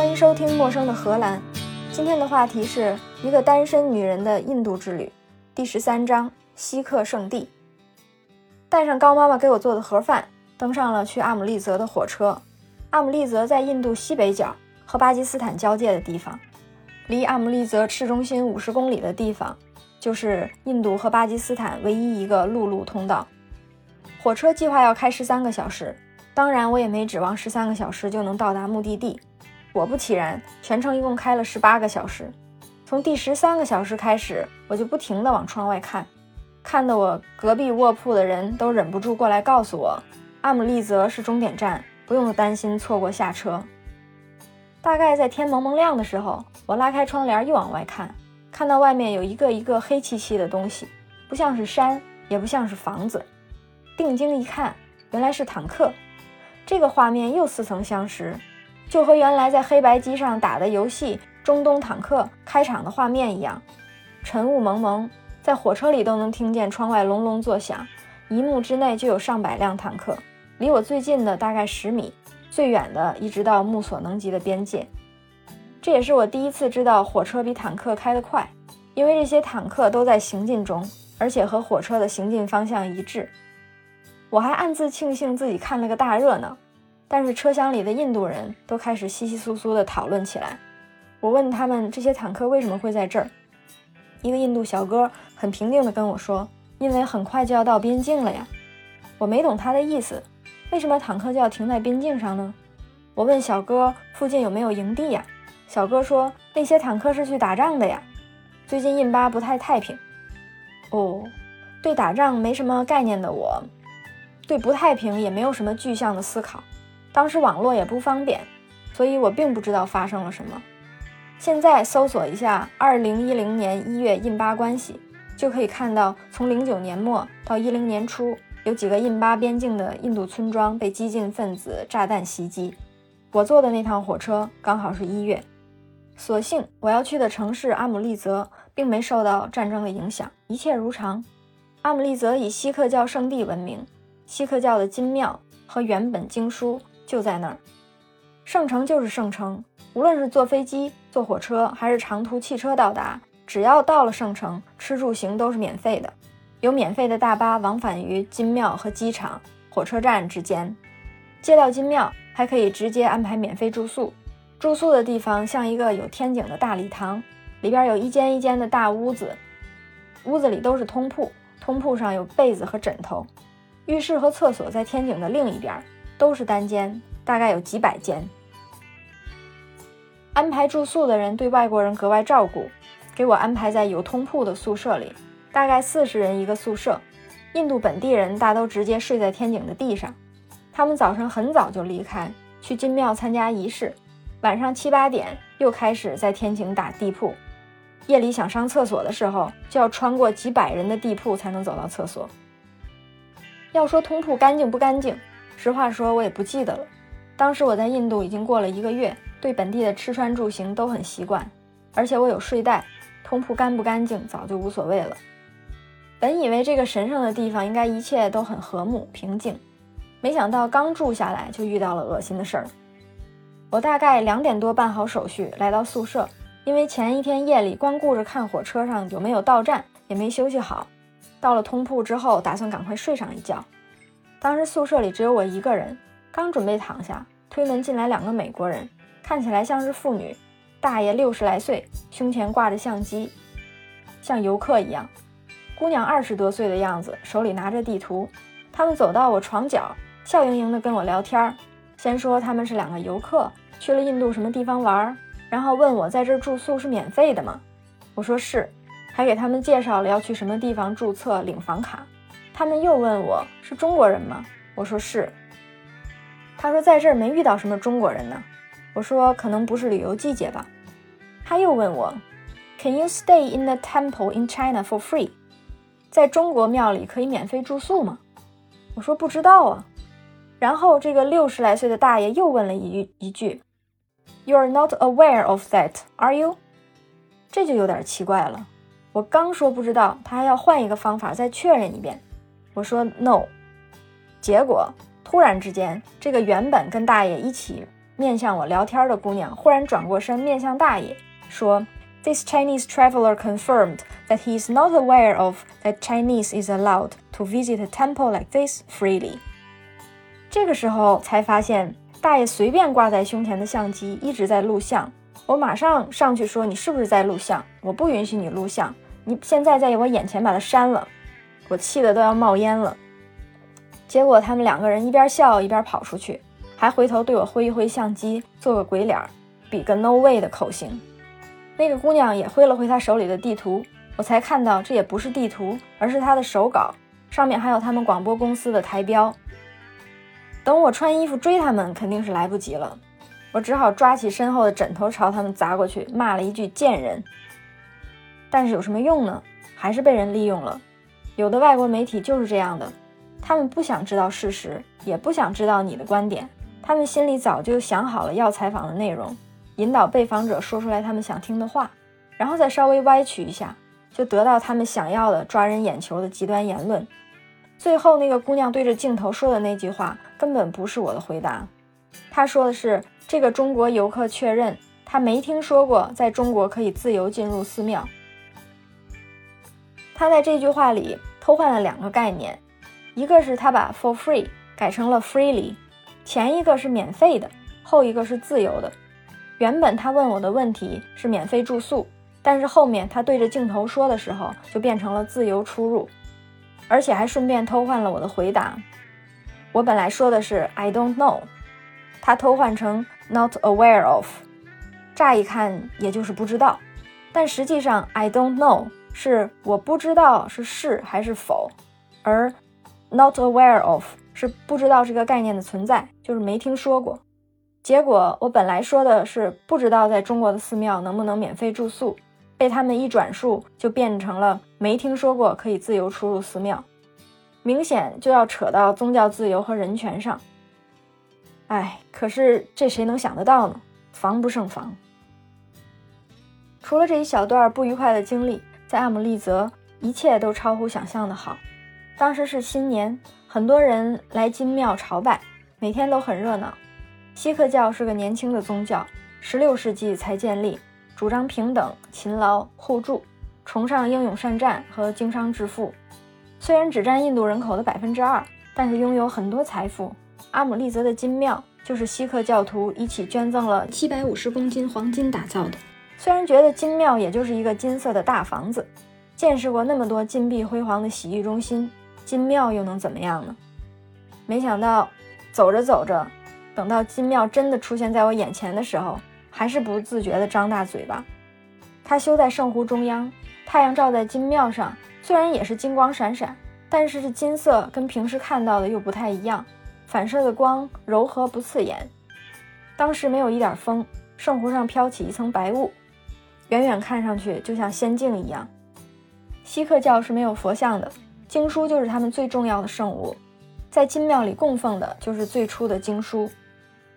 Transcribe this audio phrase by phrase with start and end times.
[0.00, 1.38] 欢迎收听《陌生的荷兰》。
[1.92, 5.12] 今天的话题是一个单身女人的印度之旅，
[5.54, 7.46] 第十三章：西克圣地。
[8.70, 10.24] 带上高妈妈给我做的盒饭，
[10.56, 12.40] 登上了去阿姆利则的火车。
[12.88, 14.56] 阿姆利则在印度西北角
[14.86, 16.40] 和巴基斯坦交界的地方，
[17.08, 19.54] 离阿姆利则市中心五十公里的地方，
[20.00, 23.28] 就是印度和巴基斯坦唯一一个陆路通道。
[24.22, 25.94] 火车计划要开十三个小时，
[26.32, 29.20] 当然我也没指望十三个小时就能到达目的地。
[29.72, 32.30] 果不其然，全程一共开了十八个小时。
[32.84, 36.04] 从第十三个小时开始，我就不停地往窗外看，
[36.62, 40.02] 看得我隔壁卧铺的人都忍不住过来告诉我，
[40.40, 43.62] 阿姆利则是终点站，不用担心错过下车。
[44.82, 48.12] 大概在天蒙蒙亮的时候，我拉开窗帘又往外看，
[48.50, 50.88] 看到外面有一个一个黑漆漆的东西，
[51.28, 53.24] 不像是山，也不像是房子。
[53.96, 54.74] 定睛一看，
[55.12, 55.92] 原来是坦克。
[56.66, 58.34] 这个画面又似曾相识。
[58.90, 63.62] 就和原来在黑白机上打的游戏《中东坦克》开场的画面一样，
[64.24, 65.08] 晨雾蒙蒙，
[65.40, 67.86] 在火车里都能听见窗外隆隆作响，
[68.28, 70.18] 一幕之内就有上百辆坦克，
[70.58, 72.12] 离我最近的大概十米，
[72.50, 74.84] 最远的一直到目所能及的边界。
[75.80, 78.44] 这也是我第一次知道火车比坦克开得快，
[78.94, 80.84] 因为这些坦克都在行进中，
[81.16, 83.30] 而且和火车的行进方向一致。
[84.30, 86.56] 我还暗自庆幸自己看了个大热闹。
[87.12, 90.56] 但是车厢里的印度人都开始稀稀疏疏地讨论起来。
[91.18, 93.28] 我问他们这些坦克为什么会在这儿，
[94.22, 98.46] 一个印度小哥很平静地跟我说：“因为很快就要到边境了呀。”
[99.18, 100.22] 我没懂他的意思，
[100.70, 102.54] 为什么坦克就要停在边境上呢？
[103.16, 105.26] 我问小哥附近有没有营地呀？
[105.66, 108.00] 小哥说那些坦克是去打仗的呀。
[108.68, 109.98] 最近印巴不太太平。
[110.90, 111.24] 哦，
[111.82, 113.60] 对打仗没什么概念的我，
[114.46, 116.62] 对不太平也没有什么具象的思考。
[117.12, 118.40] 当时网络也不方便，
[118.92, 120.62] 所以我并不知道发生了什么。
[121.38, 125.00] 现在搜索一下“二零一零年一月印巴关系”，
[125.36, 132.74] 就可以看到从零九年末到一零年初，有几个印巴边境的印度村庄被激进分子炸弹袭击。
[133.32, 135.42] 我坐的那趟火车刚好是一月。
[136.16, 141.24] 所幸我要去的城市阿姆利则并没受到战争的影响，一切如常。
[141.80, 143.86] 阿姆利则以锡克教圣地闻名，
[144.26, 146.78] 锡克教的金庙和原本经书。
[147.10, 147.56] 就在那儿，
[148.44, 149.64] 圣城就是圣城。
[149.94, 156.12] 无论是坐飞机、坐火车，还是长途汽车到达，只要到了圣城，吃住行都是免费的。
[156.60, 160.72] 有免费的大巴往返于金庙和机场、火车站之间。
[161.42, 164.12] 接到金庙，还可以直接安排免费住宿。
[164.60, 167.20] 住宿的地方像一个有天井的大礼堂，
[167.60, 169.36] 里边有一间一间的大屋子，
[170.22, 173.26] 屋子里都是通铺，通铺上有被子和枕头。
[173.86, 175.74] 浴室和厕所在天井的另一边。
[176.20, 178.22] 都是单间，大概有几百间。
[180.34, 182.70] 安排住宿的人对外国人格外照顾，
[183.14, 185.14] 给我安排在有通铺的宿舍里，
[185.50, 187.00] 大概四十人一个宿舍。
[187.54, 190.14] 印度本地人大都直接睡在天井的地上。
[190.70, 192.30] 他们早晨很早就离开，
[192.60, 193.94] 去金庙参加仪式，
[194.42, 197.34] 晚上七八点又开始在天井打地铺。
[198.08, 202.28] 夜里想上厕所的时候，就要穿过几百人的地铺才能走到厕所。
[203.72, 205.18] 要说通铺干净不干净？
[205.62, 206.80] 实话说，我也不记得了。
[207.36, 211.46] 当时我在印度已经过了一个月，对本地的吃穿住行都很习惯，
[211.92, 212.82] 而且我有睡袋，
[213.22, 215.14] 通铺干不干净早就无所谓了。
[216.18, 219.54] 本以为这个神圣的地方应该一切都很和睦平静，
[220.22, 222.66] 没想到刚住下来就遇到了恶心的事儿。
[223.68, 226.26] 我大概两点多办好手续来到宿舍，
[226.64, 230.86] 因为前一天夜里光顾着看火车上有没有到站，也没休息好。
[231.38, 233.62] 到了通铺之后，打算赶快睡上一觉。
[234.40, 235.96] 当时宿舍里只有我一个人，
[236.32, 238.88] 刚准备躺下，推门进来两个美国人，
[239.22, 240.34] 看起来像是妇女。
[240.80, 243.30] 大爷六十来岁，胸前挂着相机，
[244.22, 245.06] 像游客一样。
[245.78, 248.26] 姑娘二十多岁的样子，手里拿着地图。
[248.72, 251.54] 他们走到我床角，笑盈盈地跟我聊天儿。
[251.98, 255.14] 先说他们是两个游客，去了印度什么地方玩，
[255.50, 257.60] 然后问我在这儿住宿是免费的吗？
[258.14, 258.72] 我说是，
[259.12, 262.06] 还给他们介绍了要去什么地方注册领房卡。
[262.52, 264.44] 他们又问我是中国人吗？
[264.74, 265.28] 我说是。
[266.58, 268.42] 他说在这儿没遇到什么中国人呢。
[268.92, 270.66] 我说可能不是旅游季节吧。
[271.44, 272.12] 他又问我
[272.78, 275.30] ，Can you stay in the temple in China for free？
[276.10, 278.18] 在中国庙里可以免费住宿吗？
[278.94, 279.84] 我说不知道啊。
[280.58, 283.62] 然后这个六十来岁的大爷又问了一一句
[284.44, 286.56] ，You are not aware of that, are you？
[287.50, 288.66] 这就有点奇怪了。
[289.12, 292.22] 我刚说不知道，他还要换一个方法再确认一遍。
[292.74, 293.42] 我说 no，
[294.40, 294.92] 结果
[295.24, 297.86] 突然之间，这个原本跟大爷一起
[298.16, 301.16] 面向我聊天的姑娘忽然转过身，面向大爷
[301.48, 301.86] 说
[302.22, 307.80] ：“This Chinese traveler confirmed that he is not aware of that Chinese is allowed to visit
[307.80, 309.38] a temple like this freely。”
[310.50, 315.10] 这个时候才发现，大爷随便挂在胸前的相机一直在录像。
[315.46, 317.64] 我马上上去说：“你是不是在录像？
[317.80, 318.94] 我不允许你录像！
[319.24, 321.06] 你现在在我眼前把它删了！”
[321.70, 322.94] 我气得都要冒烟了。
[324.08, 326.42] 结果他们两个人一边笑一边跑出去，
[326.76, 329.18] 还回头对我挥一挥相机，做个鬼脸，
[329.70, 331.00] 比个 no way 的口型。
[331.76, 333.84] 那个姑娘也挥了挥她手里的地图，
[334.16, 336.92] 我才看到这也不是地图，而是她的手稿，
[337.30, 339.32] 上面还有他们广播公司的台标。
[340.64, 342.98] 等我穿衣服追他们，肯定是来不及了。
[343.52, 347.22] 我只好抓起身后的枕头朝他们砸过去，骂了一句“贱人”。
[348.50, 349.40] 但是有什么用呢？
[349.76, 350.80] 还是被人利用了。
[351.40, 352.92] 有的外国媒体就是这样的。
[353.40, 356.46] 他们不想知道事实，也不想知道你的观点，
[356.82, 359.34] 他们心里早就想好了要采访的内容，
[359.76, 361.90] 引导被访者说出来他们想听的话，
[362.36, 363.74] 然后再稍微歪曲一下，
[364.12, 367.06] 就得到他们想要的抓人眼球的极端言论。
[367.78, 371.66] 最后那个姑娘对着镜头说的那句话，根本不是我的回答。
[372.30, 374.76] 她说的是这个中国游客确认
[375.06, 378.06] 他没听说过在中国可以自由进入寺庙。
[380.14, 381.16] 他在这句话里
[381.50, 382.56] 偷换了两个概念。
[383.16, 385.74] 一个是他把 for free 改成了 freely，
[386.24, 387.50] 前一个是免费的，
[387.82, 388.92] 后一个是自由的。
[389.58, 392.06] 原本他问我的问题是免费住宿，
[392.40, 396.08] 但是后面他对着镜头说的时候就变成了自由出入，
[396.86, 398.76] 而且还顺便偷换了我的回答。
[399.72, 401.40] 我本来说的是 I don't know，
[402.20, 404.24] 他偷换成 not aware of，
[405.16, 406.78] 乍一看也就是不知道，
[407.32, 411.70] 但实际上 I don't know 是我不知道是是还是否，
[412.22, 412.52] 而
[413.10, 417.18] Not aware of 是不知道这个概念的存在，就是没听说过。
[417.82, 422.16] 结果我本来说的是不知道在中国的寺庙能不能免费住宿，
[422.56, 426.84] 被他们一转述就变成了没听说过可以自由出入寺庙，
[427.62, 430.40] 明显就要扯到宗教自由和人权上。
[431.68, 433.80] 哎，可是这谁能想得到呢？
[434.12, 434.94] 防不胜防。
[436.82, 438.60] 除了这一小段不愉快的经历，
[438.90, 439.70] 在阿姆利则
[440.00, 441.56] 一切都超乎想象的好。
[442.18, 443.16] 当时是新年，
[443.46, 445.40] 很多人来金庙朝拜，
[445.78, 446.74] 每天都很热闹。
[447.36, 449.06] 锡克教是个年轻的宗教，
[449.40, 450.76] 十六世纪才建立，
[451.14, 453.22] 主张平等、勤劳、互助，
[453.64, 455.94] 崇尚英勇善战和经商致富。
[456.58, 458.44] 虽然只占印度人口的百分之二，
[458.74, 460.12] 但是拥有很多财富。
[460.50, 465.78] 阿姆利则的金庙就是锡克教徒一起捐赠了七百五十公斤黄金打造的。
[466.22, 468.86] 虽然觉得金庙也就是一个金色的大房子，
[469.34, 471.90] 见识过那么多金碧辉煌的洗浴中心。
[472.26, 473.56] 金庙又能怎么样呢？
[474.44, 475.08] 没想到，
[475.50, 476.26] 走着走着，
[476.74, 479.18] 等到金庙真的出现在我眼前的时候，
[479.50, 481.24] 还是不自觉地张大嘴巴。
[482.04, 483.32] 它修在圣湖中央，
[483.64, 486.54] 太阳照在金庙上，虽然也是金光闪闪，
[486.90, 489.64] 但是这金色跟平时看到的又不太一样，
[490.06, 492.06] 反射的光柔和不刺眼。
[492.94, 494.04] 当时没有一点风，
[494.36, 495.90] 圣湖上飘起一层白雾，
[496.70, 498.66] 远远看上去就像仙境一样。
[499.62, 501.10] 锡克教是没有佛像的。
[501.46, 503.36] 经书就是他们最重要的圣物，
[503.90, 506.48] 在金庙里供奉的就是最初的经书。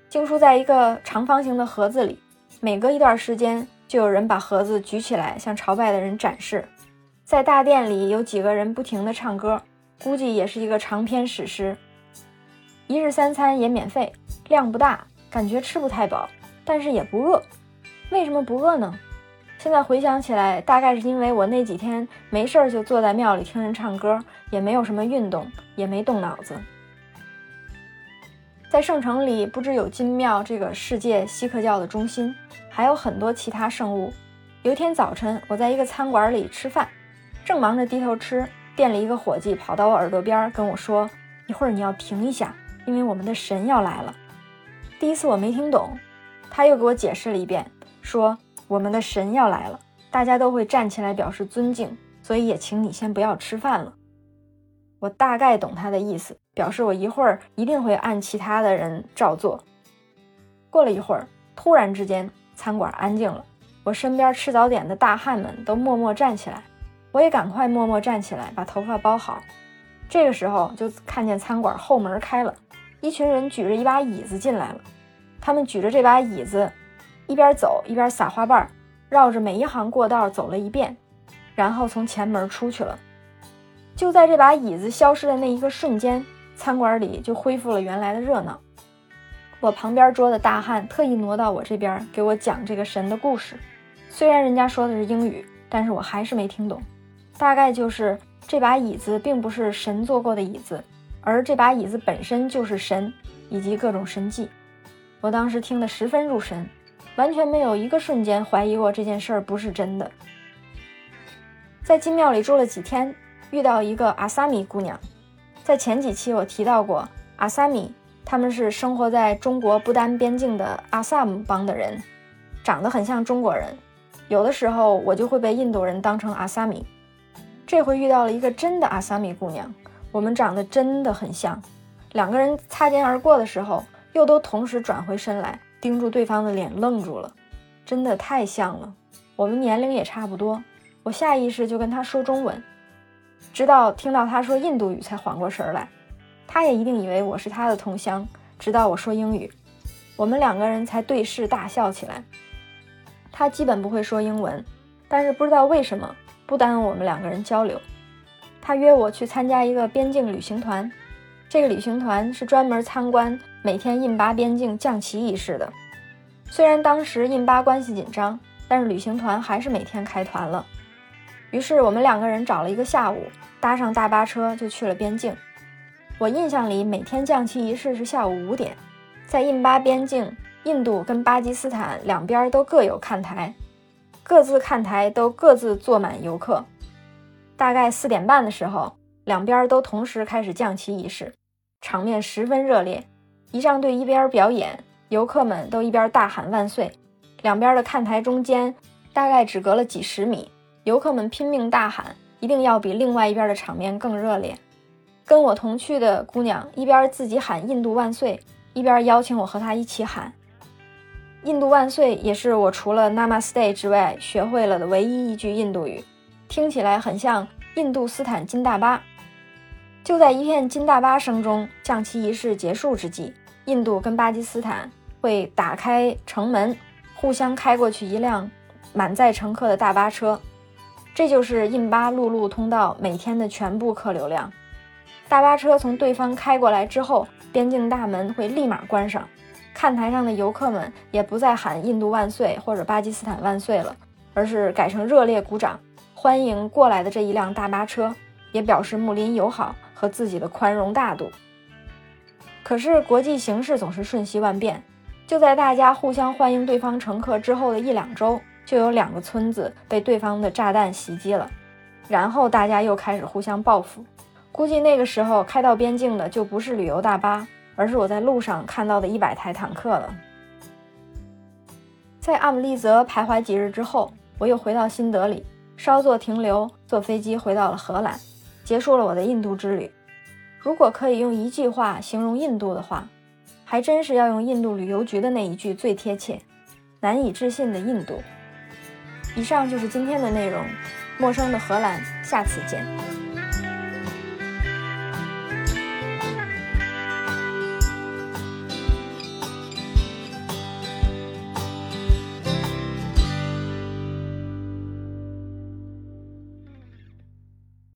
[0.09, 2.19] 经书在一个长方形的盒子里，
[2.59, 6.67] 每隔一段时间就有人把盒子举起来向朝拜的人展示。
[7.23, 9.61] 在大殿里有几个人不停地唱歌，
[10.03, 11.77] 估计也是一个长篇史诗。
[12.87, 14.11] 一日三餐也免费，
[14.49, 16.27] 量不大，感觉吃不太饱，
[16.65, 17.41] 但是也不饿。
[18.09, 18.93] 为什么不饿呢？
[19.63, 26.53] 现在回想起来，大概是因为我那几天没事儿就坐在庙里听人唱歌，也没有什么运动，也没动脑子。
[28.69, 32.35] 在圣城里，不只有金庙这个世界锡克教的中心，
[32.69, 34.11] 还有很多其他圣物。
[34.63, 36.85] 有一天早晨，我在一个餐馆里吃饭，
[37.45, 41.09] 正忙着低头吃，店里一个伙计跑到我耳朵边跟我说
[41.47, 42.53] ：“一会儿你要停一下，
[42.85, 44.13] 因为我们的神要来了。”
[44.99, 45.97] 第一次我没听懂，
[46.49, 47.65] 他又给我解释了一遍，
[48.01, 48.37] 说。
[48.67, 49.79] 我们的神要来了，
[50.09, 53.93] 大家都会站起来表示尊敬，所以也请你先不要吃饭了。
[54.99, 59.63] 我大概懂他的意思，表示我一会儿一定会按其他的人照做。
[60.69, 63.43] 过了一会儿，突然之间餐馆安静了，
[63.83, 66.63] 我身边吃早点的大汉们都默默站起来，
[67.11, 69.43] 我也赶快默默站起来，把头发包好。
[70.07, 72.55] 这个时候就看见餐馆后门开了，
[73.01, 74.81] 一群人举着一把椅子进来了，
[75.41, 76.71] 他们举着这把椅子。
[77.27, 78.67] 一边走一边撒花瓣，
[79.09, 80.95] 绕着每一行过道走了一遍，
[81.55, 82.97] 然后从前门出去了。
[83.95, 86.25] 就在这把椅子消失的那一个瞬间，
[86.55, 88.59] 餐馆里就恢复了原来的热闹。
[89.59, 93.55] 我旁边桌的大汉特意挪到我这边给我讲这个神的故事。
[94.09, 96.81] 虽然人家说的是英语，但是我还是没听懂。
[97.37, 100.83] 大概就是这把椅子并不是神坐过的椅子，
[101.21, 103.13] 而这把椅子本身就是神
[103.49, 104.49] 以及各种神迹。
[105.21, 106.69] 我当时听得十分入神，
[107.15, 110.09] 完全没有一个瞬间怀疑过这件事儿不是真的。
[111.83, 113.13] 在金庙里住了几天，
[113.51, 114.99] 遇到一个阿萨米姑娘。
[115.63, 117.93] 在前几期我提到过，阿萨米
[118.25, 122.01] 他们是生活在中国不丹边境的阿萨姆邦的人，
[122.63, 123.75] 长得很像中国人。
[124.29, 126.85] 有的时候我就会被印度人当成阿萨米，
[127.67, 129.71] 这回遇到了一个真的阿萨米姑娘，
[130.11, 131.61] 我们长得真的很像。
[132.13, 137.29] 两个人擦肩而过的时候，又都同时转回身来，盯住对方的脸愣住了，
[137.85, 138.93] 真的太像了。
[139.35, 140.63] 我们年龄也差不多，
[141.03, 142.63] 我下意识就跟他说中文，
[143.51, 145.89] 直到听到他说印度语才缓过神来。
[146.47, 148.25] 他也一定以为我是他的同乡，
[148.57, 149.51] 直到我说英语，
[150.15, 152.23] 我们两个人才对视大笑起来。
[153.29, 154.63] 他基本不会说英文，
[155.09, 157.77] 但是不知道为什么不耽误我们两个人交流。
[158.61, 160.89] 他约我去参加一个边境旅行团，
[161.49, 165.71] 这个旅行团是专门参观每天印巴边境降旗仪式的。
[166.51, 170.65] 虽然当时印巴关系紧张，但是旅行团还是每天开团了。
[171.49, 173.23] 于是我们两个人找了一个下午，
[173.61, 175.33] 搭上大巴车就去了边境。
[176.17, 178.75] 我印象里每天降旗仪式是下午五点，
[179.25, 180.35] 在印巴边境。
[180.65, 183.53] 印度跟巴基斯坦两边都各有看台，
[184.23, 186.63] 各自看台都各自坐满游客。
[187.57, 191.33] 大概四点半的时候，两边都同时开始降旗仪式，
[191.81, 193.03] 场面十分热烈。
[193.53, 196.91] 仪仗队一边表演，游客们都一边大喊万岁。
[197.43, 198.73] 两边的看台中间
[199.13, 200.49] 大概只隔了几十米，
[200.85, 204.57] 游客们拼命大喊，一定要比另外一边的场面更热烈。
[205.23, 208.39] 跟我同去的姑娘一边自己喊“印度万岁”，
[208.73, 210.33] 一边邀请我和她一起喊。
[211.43, 216.03] 印度万岁也是我除了 Namaste 之外学会了的唯一一句印度语，
[216.47, 218.99] 听起来很像印度斯坦金大巴。
[220.03, 223.33] 就在一片金大巴声中，降旗仪式结束之际，
[223.65, 224.89] 印度跟巴基斯坦
[225.21, 226.75] 会打开城门，
[227.15, 228.49] 互相开过去一辆
[228.93, 230.39] 满载乘客的大巴车，
[231.15, 234.51] 这就是印巴陆路通道每天的全部客流量。
[235.29, 239.27] 大巴车从对方开过来之后，边境大门会立马关上。
[239.73, 243.95] 看台上的游客们也不再喊“印度万岁”或者“巴基斯坦万岁”了，
[244.33, 245.79] 而是改成热烈鼓掌，
[246.13, 248.13] 欢迎过来的这一辆大巴车，
[248.51, 251.31] 也表示睦邻友好和自己的宽容大度。
[252.63, 254.81] 可是国际形势总是瞬息万变，
[255.27, 261.49] 就在大家互相欢迎对方乘客之后的一两周，就有两个村子被对方的炸弹袭击了，
[262.07, 264.03] 然后大家又开始互相报复。
[264.51, 267.47] 估计那个时候开到边境的就不是旅游大巴。
[267.75, 270.13] 而是我在路上看到的一百台坦克了。
[272.19, 275.43] 在阿姆利则徘徊几日之后，我又回到新德里，
[275.75, 278.15] 稍作停留，坐飞机回到了荷兰，
[278.63, 279.91] 结束了我的印度之旅。
[280.63, 283.07] 如果可以用一句话形容印度的话，
[283.65, 286.39] 还真是要用印度旅游局的那一句最贴切：
[287.01, 288.23] 难以置信的印度。
[289.35, 290.63] 以上就是今天的内容，
[291.19, 292.85] 陌生的荷兰，下次见。